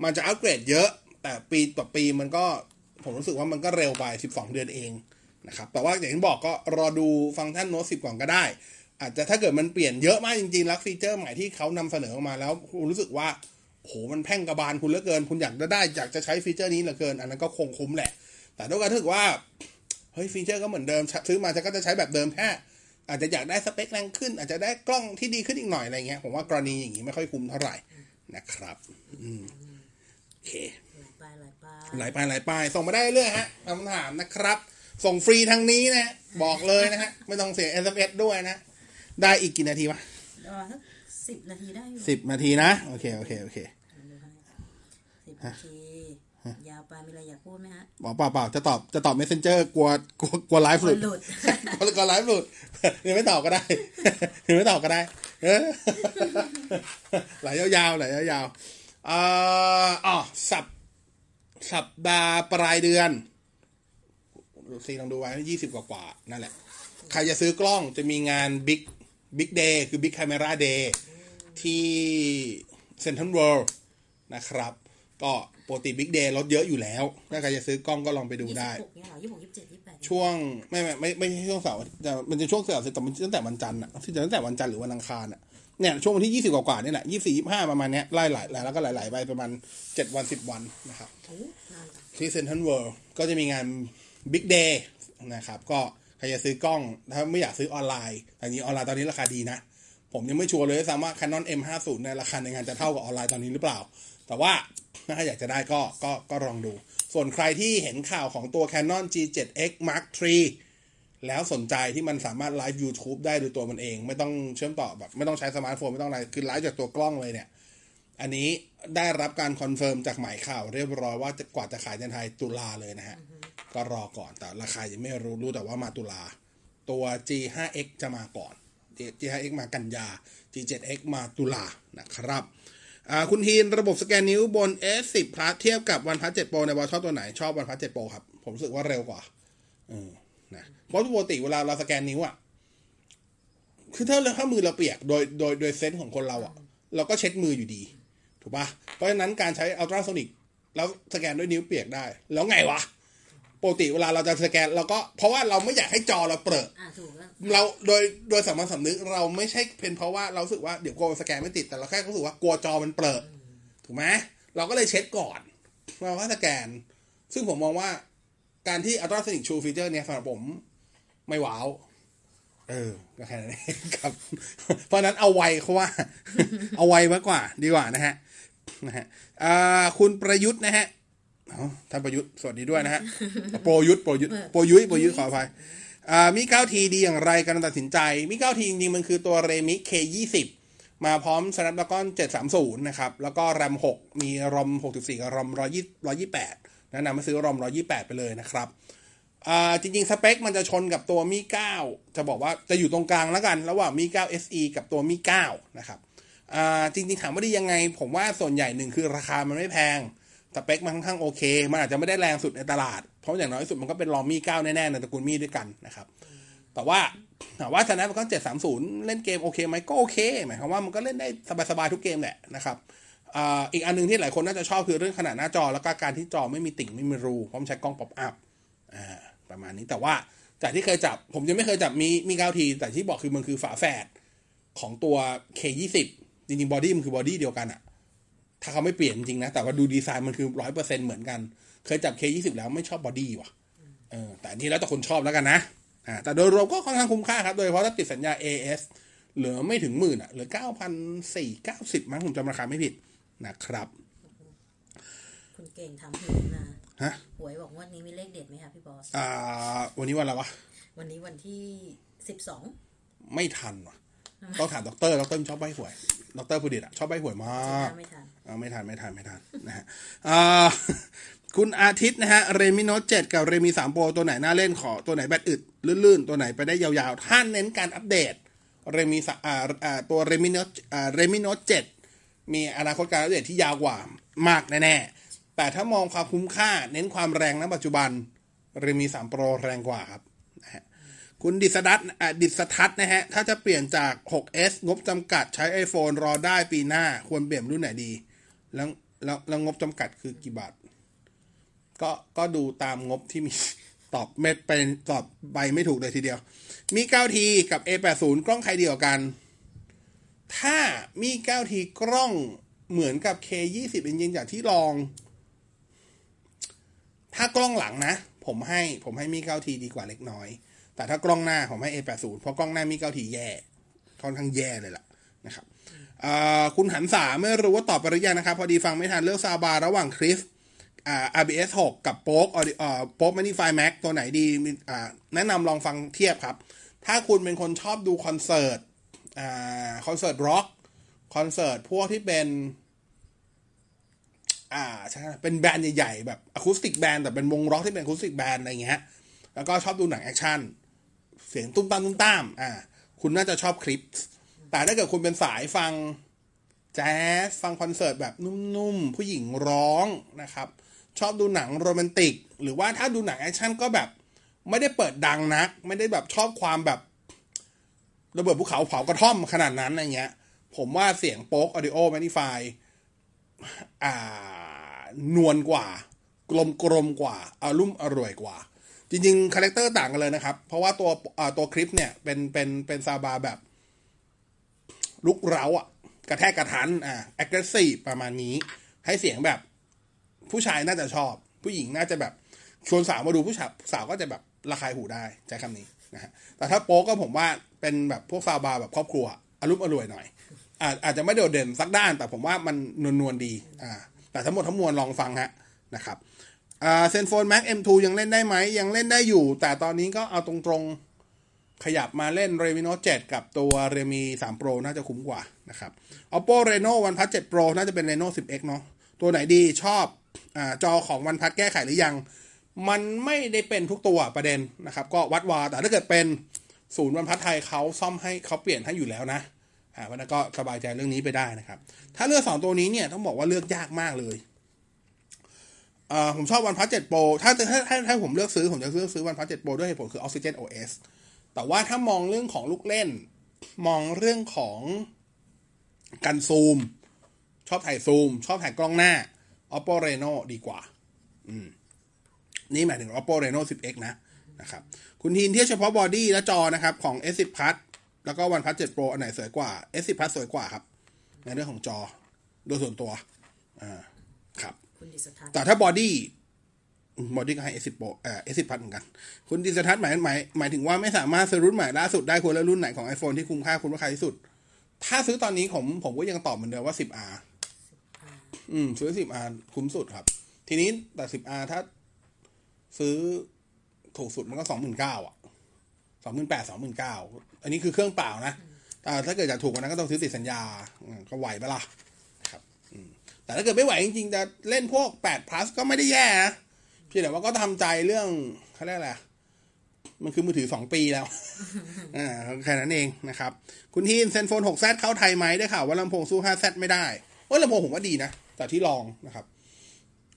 [0.03, 0.89] มันจะอัปเกรดเยอะ
[1.23, 2.45] แต่ปีต่อปีมันก็
[3.05, 4.91] ผมรู้สึกว่ามันก็เร็วไป 12 เดือนเอง
[5.49, 7.09] นะครับแต่ว่าอย่างที่บอกก็รอดู
[7.39, 8.45] ฟังก์ชันโน้ตสิบก่อนก็ได้
[9.01, 13.29] อาจจะถ้าเกิดมันเปลี่ยนเยอะมากจริงๆแล้วฟีเจอร์ใหม่ที่เขานำเสนอออกมาแล้วคุณรู้สึกว่า
[13.87, 18.11] โหมันแพ่นกระบาลคุณเหลือเกิน คุณอยากจะได้อยากจะใช้ฟีเจอร์นี้เหลือเกิน อันนั้นก็คงคุ้มแหละ
[18.57, 19.25] แต่ด้วยการที่ว่า
[20.21, 22.49] เฮ้ยฟีเจอร์ก็เหมือนเดิม ซื้อมาจะก็จะใช้แบบเดิมแค่
[23.09, 27.75] อาจจะอยากได้สเปคแรงขึ้น อาจจะได้กล้องที่ดีขึ้นอีกหน่อยอะไรเงี้ยผมว่ากรณีอย่างนี้ไม่ค่อยคุ้มเท่าไหร่
[28.35, 28.77] นะครับ
[29.23, 29.43] อืม
[30.33, 30.53] โอเค
[30.99, 34.59] หลายปลายหลายปลายหลายปลายหลายปลายส่งมาได้เรื่อยฮะคำถามนะครับ
[35.05, 36.13] ส่งฟรีทางนี้นะฮะ
[36.43, 38.57] บอกเลยนะฮะ ไม่ต้องเสีย SMS ด้วยนะ
[39.23, 39.99] ได้อีกกี่นาทีวะ
[40.47, 40.81] รอสัก
[41.29, 43.59] สิบนาทีได้อยู่สิบนาทีนะ โอเค โอเค โอเค
[45.27, 46.00] สิบนาที
[46.69, 49.89] ยาวไปมีอะไรอยากพูดไหมฮะบอกเปล่าเปล่าจะตอบจะตอบ messenger กลัว
[50.21, 51.21] กลัวกลัวไลฟ์หลุดหลุด
[51.79, 52.45] กลัวกลัวไลฟ์หลุด
[53.09, 53.63] ยังไม่ตอบก็ได้
[54.47, 55.01] ยังไม่ตอบก็ได้
[55.43, 55.65] เออ
[57.41, 59.19] ไหลยาวๆไหลยาวๆเอ่
[59.87, 60.19] ออ๋อ
[60.51, 60.65] สัป
[61.73, 63.11] สัปดาห์ปลายเดือน
[64.71, 66.53] ดูซีลองดูไว้ยี่สิบกว่าๆนั่นแหละ
[67.11, 68.81] ใครจะซื้อกล้องจะมีงาน Big
[69.39, 70.83] Big Day คือ Big Camera Day
[71.63, 71.85] ที่
[73.01, 73.71] เซ็นทรัลเวิลด์
[74.35, 74.73] นะครับ
[75.23, 75.33] ก็
[75.71, 80.33] ปกติ Big Day รถเยอะอยู่แล้ว ถ้าใครจะซื้อกล้องก็ลองไปดูได้ยี่สิบหกเนี่ยเหรอยี่สิบหกยี่สิบเจ็ดยี่สิบแปดช่วง
[80.71, 85.41] ไม่ไม่ไม่ไม่ใช่ช่วงเสาร์แต่มันจะช่วงเสาร์แต่มันตั้งแต่วันจันทร์อะที่จะตั้งแต่วันจันทร์หรือวันอังคารอะ
[85.81, 89.51] เนี่ยช่วงวันที่ยี่สิบกว่าๆนี่แหละยี่สี่ยี่ห้าประมาณเนี้ยไล่หลายแล้วก็หลายๆไปประมาณ
[89.95, 91.37] เจ็ดวันสิบวันนะครับโอ้
[91.73, 93.67] นานจังที่เซ็นทรัลเวิลด์ก็จะมีงาน
[94.33, 94.73] Big Day
[95.35, 95.81] นะครับก็
[96.19, 96.81] ใครจะซื้อกล้อง
[97.13, 99.59] ถ้าไม่อยากซื้อออนไลน์แต่นี้ออนไลน์ตอนนี้ราคาดีนะ
[100.15, 103.79] ผมยังไม่ชัวร์เลยซ้ำว่า Canon M50 ในราคาในงานจะเท่ากับออนไลน์ตอนนี้หรือเปล่า
[104.31, 104.53] แต่ว่า
[105.17, 106.73] ถ้าอยากจะได้ก็ก็ก็ลองดู
[107.15, 110.43] ส่วนใครที่เห็นข่าวของตัว Canon G7X Mark III
[111.27, 117.49] แล้วสนใจที่มันสามารถไลฟ์ YouTube ได้โดยตัวมันเอง ไม่ต้องเชื่อมต่อแบบไม่ต้องใช้สมาร์ทโฟนไม่ต้องอะไร คือไลฟ์จากตัวกล้องเลยเนี่ย
[118.21, 118.49] อันนี้
[118.97, 123.19] ได้รับการคอนเฟิร์มจากหมายข่าวเรียบร้อยว่าจะกว่าจะขายในไทยตุลาเลยนะฮะ
[123.75, 126.23] ก็รอก่อนแต่ราคายังไม่รู้รู้แต่ว่ามาตุลา
[126.91, 128.55] ตัว G5X จะมาก่อน
[129.21, 130.07] G5X มากันยา
[130.53, 131.65] G7X มาตุลา
[131.99, 132.45] นะครับ
[133.31, 134.71] คุณทีนระบบสแกนนิ้วบน
[135.03, 139.21] S10 Plus เทียบกับวันพัท7 Pro ในบอลชอบตัวไหน ชอบวันพัท7 Pro ครับ ผมรู้สึกว่าเร็วกว่า
[139.91, 139.95] อ
[140.55, 142.35] นะเพราะปกติเวลาเราสแกนนิ้วอะ
[143.95, 146.55] คือถ้าถ้ามือเราเปียกโดยโดยโดยเซนส์ของคนเราอะ
[146.97, 147.83] เราก็เช็ดมืออยู่ดี
[148.43, 150.29] ถูกป่ะเพราะฉะนั้นการใช้อัลตราโซนิก
[150.77, 152.81] แล้วสแกนด้วยนิ้วเปียกได้ แล้วไงวะ
[153.63, 163.23] ปกติเวลาเราจะสแกนเราก็เพราะว่าเราไม่อยากให้จอเราเปิดอ่าถูกแล้วเราโดยโดยสามัญสำนึกเราไม่ใช่เป็นเพราะว่าเรารู้สึกว่าเดี๋ยวกลัวสแกนไม่ติดแต่เราแค่รู้สึกว่ากลัวจอมันเปิด
[163.85, 164.05] ถูกไหม
[164.57, 165.41] เราก็เลยเช็ดก่อน
[166.05, 166.67] เราก็สแกน
[167.33, 167.91] ซึ่งผมมองว่า
[168.69, 170.41] การที่ ultrasonic true feature เนี่ยสำหรับผม
[171.29, 171.67] ไม่ว้าว
[172.69, 174.13] เออก็แค่นั้นเองครับ
[174.87, 175.89] เพราะฉะนั้นเอาไวเขาว่า
[176.79, 178.15] เอาไวมากกว่า ดีกว่านะฮะ
[178.87, 179.07] นะฮะ
[179.45, 180.87] อ่าคุณประยุทธ์นะฮะ
[181.53, 183.03] อ๋อท่านประยุทธ์สวัสดีด้วยนะฮะ
[183.65, 185.49] โปรยุทธ์โปรยุทธ์โปรยุทธ์โปรยุทธ์ขออภัย
[186.11, 187.99] อ่ามี9ทีดีอย่างไรการตัดสินใจ
[188.31, 190.37] มี9ทีจริงๆมันคือตัว Remi K20
[191.05, 192.07] มาพร้อม Snapdragon
[192.47, 195.49] 730 นะครับ แล้วก็ RAM 6 มี ROM 64 กับ ROM
[196.21, 198.69] 128แนะนำให้ซื้อ ROM 128 ไปเลยนะครับ
[199.49, 201.41] อ่าจริงๆ สเปคมันจะชนกับตัวมี
[201.79, 205.99] 9จะบอกว่าจะอยู่ตรงกลางแล้วกัน ระหว่างมี9 SE กับตัวมี9นะครับ
[206.55, 209.99] อ่าจริงๆ ถามว่าดียังไง ผมว่าส่วนใหญ่หนึ่งคือราคามันไม่แพง
[210.57, 216.07] สเปคมันค่อนข้างโอเค มันอาจจะไม่ได้แรงสุดในตลาด เพราะอย่างน้อยสุดมันก็เป็นรอมี่9แน่ๆในตระกูลมี่ด้วยกันนะครับ
[216.75, 217.01] แต่ว่า
[217.61, 218.25] ถามว่าชนะมันก็
[218.65, 221.29] 730เล่นเกมโอเคไหมก็โอเค หมายความว่ามันก็เล่นได้
[221.71, 222.77] สบายๆทุกเกมแหละนะครับ
[223.73, 228.35] อีกอันหนึงที่หลายคนน่าจะชอบคือเรื่องขนาดหน้าจอ แล้วก็การที่จอไม่มีติ่งไม่มีรูเพราะมันใช้กล้อง pop-up
[229.51, 230.15] ประมาณนี้แต่ว่า
[230.63, 234.07] จากที่เคยจับ ผมยังไม่เคยจับ Mi Mi 9T แต่ที่บอกคือมันคือฝาแฝด
[234.81, 235.17] ของตัว
[235.59, 235.97] K20
[236.47, 237.81] จริงๆบอดี้มันคือบอดี้เดียวกันอะ
[238.63, 241.41] ถ้าเขาไม่เปลี่ยนจริงๆนะ แต่ว่าดูดีไซน์มันคือร้อยเปอร์เซ็นเหมือนกัน
[241.87, 243.51] เคยจับ K20 แล้วไม่ชอบบอดี้ว่ะ
[244.11, 245.59] เออแต่อันนี้แล้วแต่คนชอบแล้วกันนะ
[246.07, 248.81] อ่าแต่โดยรวมก็ค่อนข้างคุ้มค่าครับ โดยเฉพาะถ้าติดสัญญา AS
[249.37, 250.93] เหลือไม่ถึงหมื่นอะเหลือเก้าพัน
[251.37, 252.93] สี่เก้าสิบมั้งผมจำราคาไม่ผิด
[253.45, 253.89] นะครับ
[255.57, 256.65] คุณเก่งทำหิวนะ
[257.03, 259.27] ฮะหวยบอกงวันนี้มีเลขเด็ดไหมคะพี่บอสอ่า
[259.99, 260.49] วันนี้วันอะไรวะ
[260.99, 261.63] วันนี้วันที่
[262.29, 262.63] สิบสอง
[263.35, 263.97] ไม่ทันว่ะ
[264.59, 265.93] ต้องถามด็อกเตอร์ด็อกเตอร์ชอบใบ้หวย
[266.39, 269.85] ด็อกเตอร์ผู้ดิตอะชอบใบ้หวยมากไม่ทัน เอาไม่ทันไม่ทันไม่ทันนะฮะ
[271.57, 275.61] คุณอาทิตย์นะฮะ เรมิโนเจ็ดกับเรมิสามโปรตัวไหนน่าเล่นขอตัวไหนแบตอึด
[276.05, 278.35] ลื่นๆ ตัวไหนไปได้ยาวๆ ถ้าเน้นการอัปเดต
[278.93, 280.57] เรมิสอ่าอ่าตัวเรมิโน
[280.93, 281.85] อ่าเรมิโนเจ็ด
[282.53, 283.97] มีอนาคตการอัปเดตที่ยาวกว่า
[284.49, 288.11] มากแน่ๆ แต่ถ้ามองความคุ้มค่าเน้นความแรงณปัจจุบัน
[288.81, 290.23] เรมิสามโปรแรงกว่าครับ
[290.63, 290.85] นะฮะ
[291.43, 298.13] คุณดิสดัตอะดิสทัศน์นะฮะ ถ้าจะเปลี่ยนจาก 6s งบจำกัดใช้ iPhone รอได้ปีหน้าควรเปลี่ยนรุ่นไหนดี
[298.75, 298.89] แล้ว
[299.25, 300.73] แล้วแล้วงบจำกัดคือกี่บาท
[302.03, 303.53] ก็ก็ดูตามงบที่มี
[304.15, 306.39] ตอบเม็ดเป็นตอบใบไม่ถูกเลยทีเดียว
[306.97, 307.39] มี 9T
[307.71, 309.21] กับ A80 กล้องใครดีกว่ากัน
[310.59, 310.79] ถ้า
[311.23, 312.33] มี 9T กล้อง
[312.93, 314.93] เหมือนกับ K20 จริงๆจากที่ลอง
[317.35, 318.15] ถ้ากล้องหลังนะ
[318.47, 320.49] ผมให้ผมให้มี 9T ดีกว่าเล็กน้อย
[320.95, 323.49] แต่ถ้ากล้องหน้าผมให้ A80 เพราะกล้องหน้ามี 9T แย่
[324.23, 325.05] ค่อนข้างแย่เลยล่ะ
[325.47, 325.65] นะครับ
[326.77, 330.39] คุณหันสาไม่รู้ว่าตอบไปหรือยังนะครับ พอดีฟังไม่ทันเลือก soundbar ระหว่าง Klipsch
[331.09, 332.49] อ่า RBS 6 กับ Polk
[332.83, 336.57] อ่า Polk MagniFi Max ตัวไหนดีมีอ่าแนะนำลองฟังเทียบครับ
[337.07, 338.79] ถ้าคุณเป็นคนชอบดูคอนเสิร์ต
[339.39, 340.67] อ่าคอนเสิร์ตร็อก
[341.35, 342.47] คอนเสิร์ตพวกที่เป็น
[344.75, 349.01] อ่าใช่เป็น band ใหญ่ๆ แบบ acoustic band แต่เป็นวงร็อกที่เป็น acoustic band อะไรเงี้ย
[349.55, 350.59] แล้วก็ชอบดูหนังแอคชั่น
[351.49, 352.71] เสียงตุ้มตามตุ้มตามอ่า
[353.21, 354.01] คุณน่าจะชอบ Klipsch
[354.71, 355.93] แต่ถ้าเกิดคุณเป็นสายฟัง
[356.95, 358.35] แจ๊สฟังคอนเสิร์ตแบบ
[358.77, 360.07] นุ่มๆ ผู้หญิงร้อง
[360.43, 360.69] นะครับ
[361.19, 364.09] ชอบดูหนังโรแมนติก หรือว่าถ้าดูหนังแอคชั่นก็แบบ
[364.69, 367.01] ไม่ได้เปิดดังนัก ไม่ได้แบบชอบความแบบ
[368.39, 370.31] ระเบิดภูเขาเผากระท่อมขนาดนั้นอะไรเงี้ย
[370.77, 372.59] ผมว่าเสียง Polk Audio MagniFi
[374.05, 375.03] อ่า
[375.37, 375.87] นวลกว่า
[376.51, 378.57] กลมกลมกว่าอารมณ์อร่อยกว่า
[379.11, 381.11] จริงๆ character ต่างกันเลยนะครับ เพราะว่าตัว
[381.57, 383.59] ตัว Klipsch เนี่ย เป็นเป็นเป็น soundbar แบบ
[385.27, 385.87] รุกเร้าอะ
[386.29, 388.55] กระแทกกระทั้นอ่า aggressive ประมาณนี้
[389.07, 389.59] ให้เสียงแบบ
[390.51, 391.33] ผู้ชายน่าจะชอบ
[391.65, 392.33] ผู้หญิงน่าจะแบบ
[392.89, 397.47] ชวนสาวมาดูผู้ชายสาวก็จะแบบระคายหูได้ใช้คำนี้นะฮะแต่ถ้า Polk ก็ผมว่า
[397.81, 399.27] เป็นแบบพวก soundbar แบบครอบครัว
[399.61, 400.27] อารมณ์อร่วยหน่อย
[400.83, 403.53] อาจอาจจะไม่โดดเด่นสักด้าน แต่ผมว่ามันนวลนวลๆดี
[403.83, 403.91] อ่า
[404.33, 405.51] แต่ทั้งหมดทั้งมวลลองฟังฮะ
[405.97, 406.17] นะครับ
[407.11, 411.10] เซนโฟน Max M2 ยังเล่นได้ไหมยังเล่นได้อยู่ แต่ตอนนี้ก็เอาตรงๆ
[411.85, 415.41] ขยับมาเล่น Reno 7 กับตัว Redmi 3 Pro น่าจะคุ้มกว่า
[415.71, 415.93] นะครับ
[416.37, 418.83] Oppo Reno OnePlus 7 Pro น่าจะเป็น Reno 10X เนาะ
[419.21, 420.07] ตัวไหนดีชอบ
[420.57, 422.15] อ่าจอของ OnePlus แก้ไขหรือยัง
[422.89, 426.27] มันไม่ได้เป็นทุกตัวประเด็นนะครับ ก็วัดวาแต่ถ้าเกิดเป็น
[426.97, 429.41] ศูนย์วันพัทไทยเขาซ่อมให้เขาเปลี่ยนให้อยู่แล้วนะ
[429.97, 431.79] อ่าวันนั้นก็สบายใจเรื่องนี้ไปได้นะครับ
[432.17, 434.37] ถ้าเลือกสองตัวนี้เนี่ยต้องบอกว่าเลือกยากมากเลย
[436.13, 440.91] อ่าผมชอบวันพัทเจ็ดโปรถ้าถ้าถ้าถ้าผมเลือกซื้อ ผมจะเลือกซื้อวันพัทเจ็ดโปรด้วยเหตุผลคือ Oxygen OS
[441.55, 443.09] แต่ว่าถ้ามองเรื่องของลูกเล่น
[443.87, 444.81] มองเรื่องของ
[446.27, 446.79] การซูม
[447.69, 449.13] ชอบถ่ายซูม ชอบถ่ายกล้องหน้า
[449.77, 450.81] Oppo Reno ดีกว่า
[451.49, 451.67] อืม
[452.75, 454.15] นี่หมายถึง Oppo Reno 10X นะ
[454.61, 454.83] นะครับ
[455.23, 457.77] คุณทีนเทียบเฉพาะ body และจอนะครับ ของ S10 Plus
[458.27, 459.71] แล้วก็ OnePlus 7 Pro อันไหนสวยกว่า
[460.03, 460.85] S10 Plus สวยกว่าครับ
[461.45, 461.99] ในเรื่องของจอ
[462.67, 463.11] โดยส่วนตัว
[463.83, 464.01] อ่า
[464.63, 469.05] ครับคุณดิสทัศน์แต่ถ้า body body ก็ให้ S10 Pro เอ่อ S10 Plus เหมือนกัน
[469.49, 474.35] คุณดิสทัศน์หมายหมายหมายถึงว่าไม่สามารถซื้อรุ่นใหม่ล่าสุดได้ควรเลือกรุ่นไหนของ iPhone ที่คุ้มค่าคุ้มราคาที่สุด
[475.05, 477.35] ถ้าซื้อตอนนี้ผมผมก็ยังตอบเหมือนเดิมว่า 10R
[478.73, 480.25] อืม ซื้อ 10R คุ้มสุดครับ
[480.69, 481.79] ทีนี้แต่ 10R ถ้า
[482.99, 483.17] ซื้อ
[484.19, 485.35] ถูกสุดมันก็สองหมื่นเก้าอะ
[486.25, 487.15] สองหมื่นแปดสองหมื่นเก้า
[487.63, 488.55] อันนี้คือเครื่องเปล่านะ
[489.03, 490.61] แต่ถ้าเกิดอยากถูกกว่านั้นก็ต้องซื้อติดสัญญา
[491.05, 491.81] อืมก็ไหวปะล่ะ
[492.51, 493.09] ครับอืม
[493.45, 496.53] แต่ถ้าเกิดไม่ไหวจริงๆจะเล่นพวกแปด plus ก็ไม่ได้แย่นะ
[497.11, 498.29] เพียงแต่ว่าก็ทำใจเรื่อง
[498.75, 499.21] เขาเรียกอะไรอะ
[500.25, 501.27] มันคือมือถือสองปีแล้ว
[502.17, 503.53] อ่าแค่นั้นเองนะครับ
[503.95, 507.05] คุณทีนเซนโฟน 6Z เข้าไทยไหมได้ข่าวว่าลำโพงสู้ 5Z ไม่ได้
[507.51, 509.45] ว่าลำโพงผมว่าดีนะแต่ที่ลองนะครับ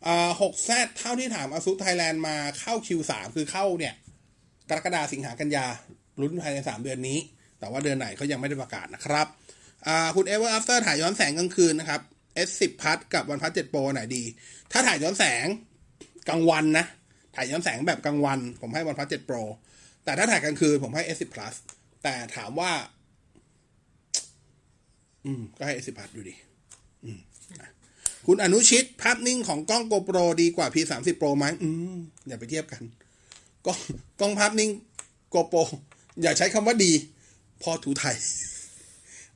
[0.05, 3.93] อ่า 6Z เท่าที่ถาม ASUS Thailand มาเข้า Q3 คือเข้าเนี่ย
[4.69, 5.65] กรกฎาสิงหากันยา
[6.21, 7.19] ลุ้นภายใน 3 เดือนนี้
[7.59, 9.27] แต่ว่าเดือนไหนเขายังไม่ได้ประกาศนะครับ
[9.87, 12.01] อ่าคุณ Ever After ถ่ายย้อนแสงกลางคืนนะครับ
[12.47, 14.23] S10 Plus กับ OnePlus 7 Pro ไหนดี
[14.71, 15.45] ถ้าถ่ายย้อนแสง
[16.29, 16.85] กลางวันนะ
[17.35, 19.41] ถ่ายย้อนแสงแบบกลางวัน ผมให้ OnePlus 7 Pro
[20.03, 21.53] แต่ถ้าถ่ายกลางคืนผมให้ S10 Plus
[22.03, 22.71] แต่ถามว่า
[25.25, 26.35] อืม ก็ให้ S10 Plus อยู่ดี
[28.27, 31.95] คุณอนุชิต ภาพนิ่งของกล้อง GoPro ดีกว่า P30 Pro ไหมอืม
[32.27, 32.81] อย่าไปเทียบกัน
[33.65, 33.79] กล้อง
[34.19, 34.69] กล้องภาพนิ่ง
[35.33, 35.63] GoPro
[36.21, 36.91] อย่าใช้คำว่าดี
[37.61, 38.15] พอถูไทย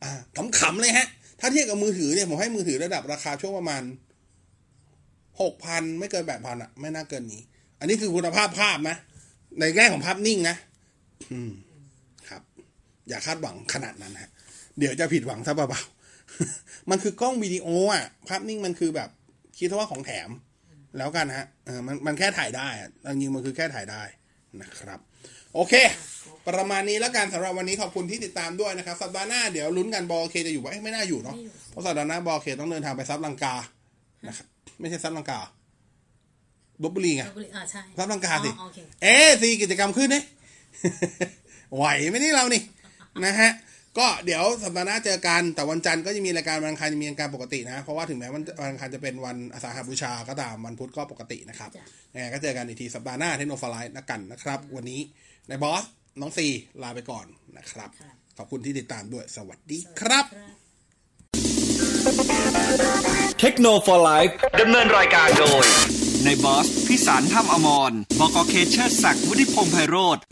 [0.04, 0.12] อ่า
[0.60, 1.08] ขำๆเลยฮะ
[1.40, 3.82] ถ้าเทียบกับมือถือเนี่ย ผมให้มือถือระดับราคาช่วงประมาณ
[5.42, 7.42] หกพันไม่เกินแปดพันอะ ไม่น่าเกินนี้
[7.80, 8.98] อันนี้คือคุณภาพภาพนะ
[9.60, 10.56] ในแง่ของภาพนิ่งนะ
[11.32, 11.52] อืม
[12.30, 12.42] ครับ
[13.10, 14.32] อย่าคาดหวังขนาดนั้นฮะ
[14.80, 19.10] เดี๋ยวจะผิดหวังซะเปล่าๆมันคือกล้องวิดีโออะ ภาพนิ่งมันคือแบบ
[19.60, 20.30] คิดว่าของแถม
[20.98, 24.02] แล้วกันฮะเออมันมันแค่ถ่ายได้อะจริงๆมันคือแค่ถ่ายได้
[24.62, 25.00] นะครับ
[25.56, 25.74] โอเค
[26.48, 31.36] ประมาณนี้แล้วกันสำหรับวันนี้ขอบคุณที่ติดตามด้วยนะครับ สัปดาห์หน้าเดี๋ยวลุ้นกันบอลเคจะอยู่ไหมไม่น่าอยู่เนาะ
[31.70, 33.56] เพราะสัปดาห์หน้าบอลเคต้องเดินทางไปซับลังกา
[34.28, 34.48] นะครับ
[34.80, 35.42] ไม่ใช่ซับลังกา
[36.84, 40.24] ลบบุรีไงลพบุรีอ่าใช่ซับลังกาสิอ๋อโอเคเอ๊ะสี่กิจกรรมขึ้นเนี่ย
[41.76, 42.62] ไหวไหมนี่เรานี่
[43.26, 43.52] นะฮะ
[43.98, 55.02] ก็เดี๋ยวสัปดาห์หน้าเจอกันแต่วันจันทร์ก็จะมีรายการวันอังคารจะมีรายการปกตินะ เพราะว่าถึงแม้วันวันอังคารจะเป็นวันอาสาฬหบูชาก็ตามวันพุธก็ปกตินะครับจ้ะยังไงก็เจอกันอีกทีสัปดาห์หน้าเทคโนโลยีนักกันนะครับ วันนี้
[55.48, 55.84] ในบอส
[56.22, 56.48] น้องซี
[56.82, 57.26] ลาไปก่อน
[57.58, 60.26] นะครับครับ ขอบคุณที่ติดตามด้วยสวัสดีครับ
[63.40, 64.28] เทคโนโลยี
[64.60, 65.66] ดำเนินรายการโดย
[66.24, 70.18] ในบอส พิสารถ้ำอมร บกเคเชอร์ศักดิ์วุฒิพงษ์ไพโรธ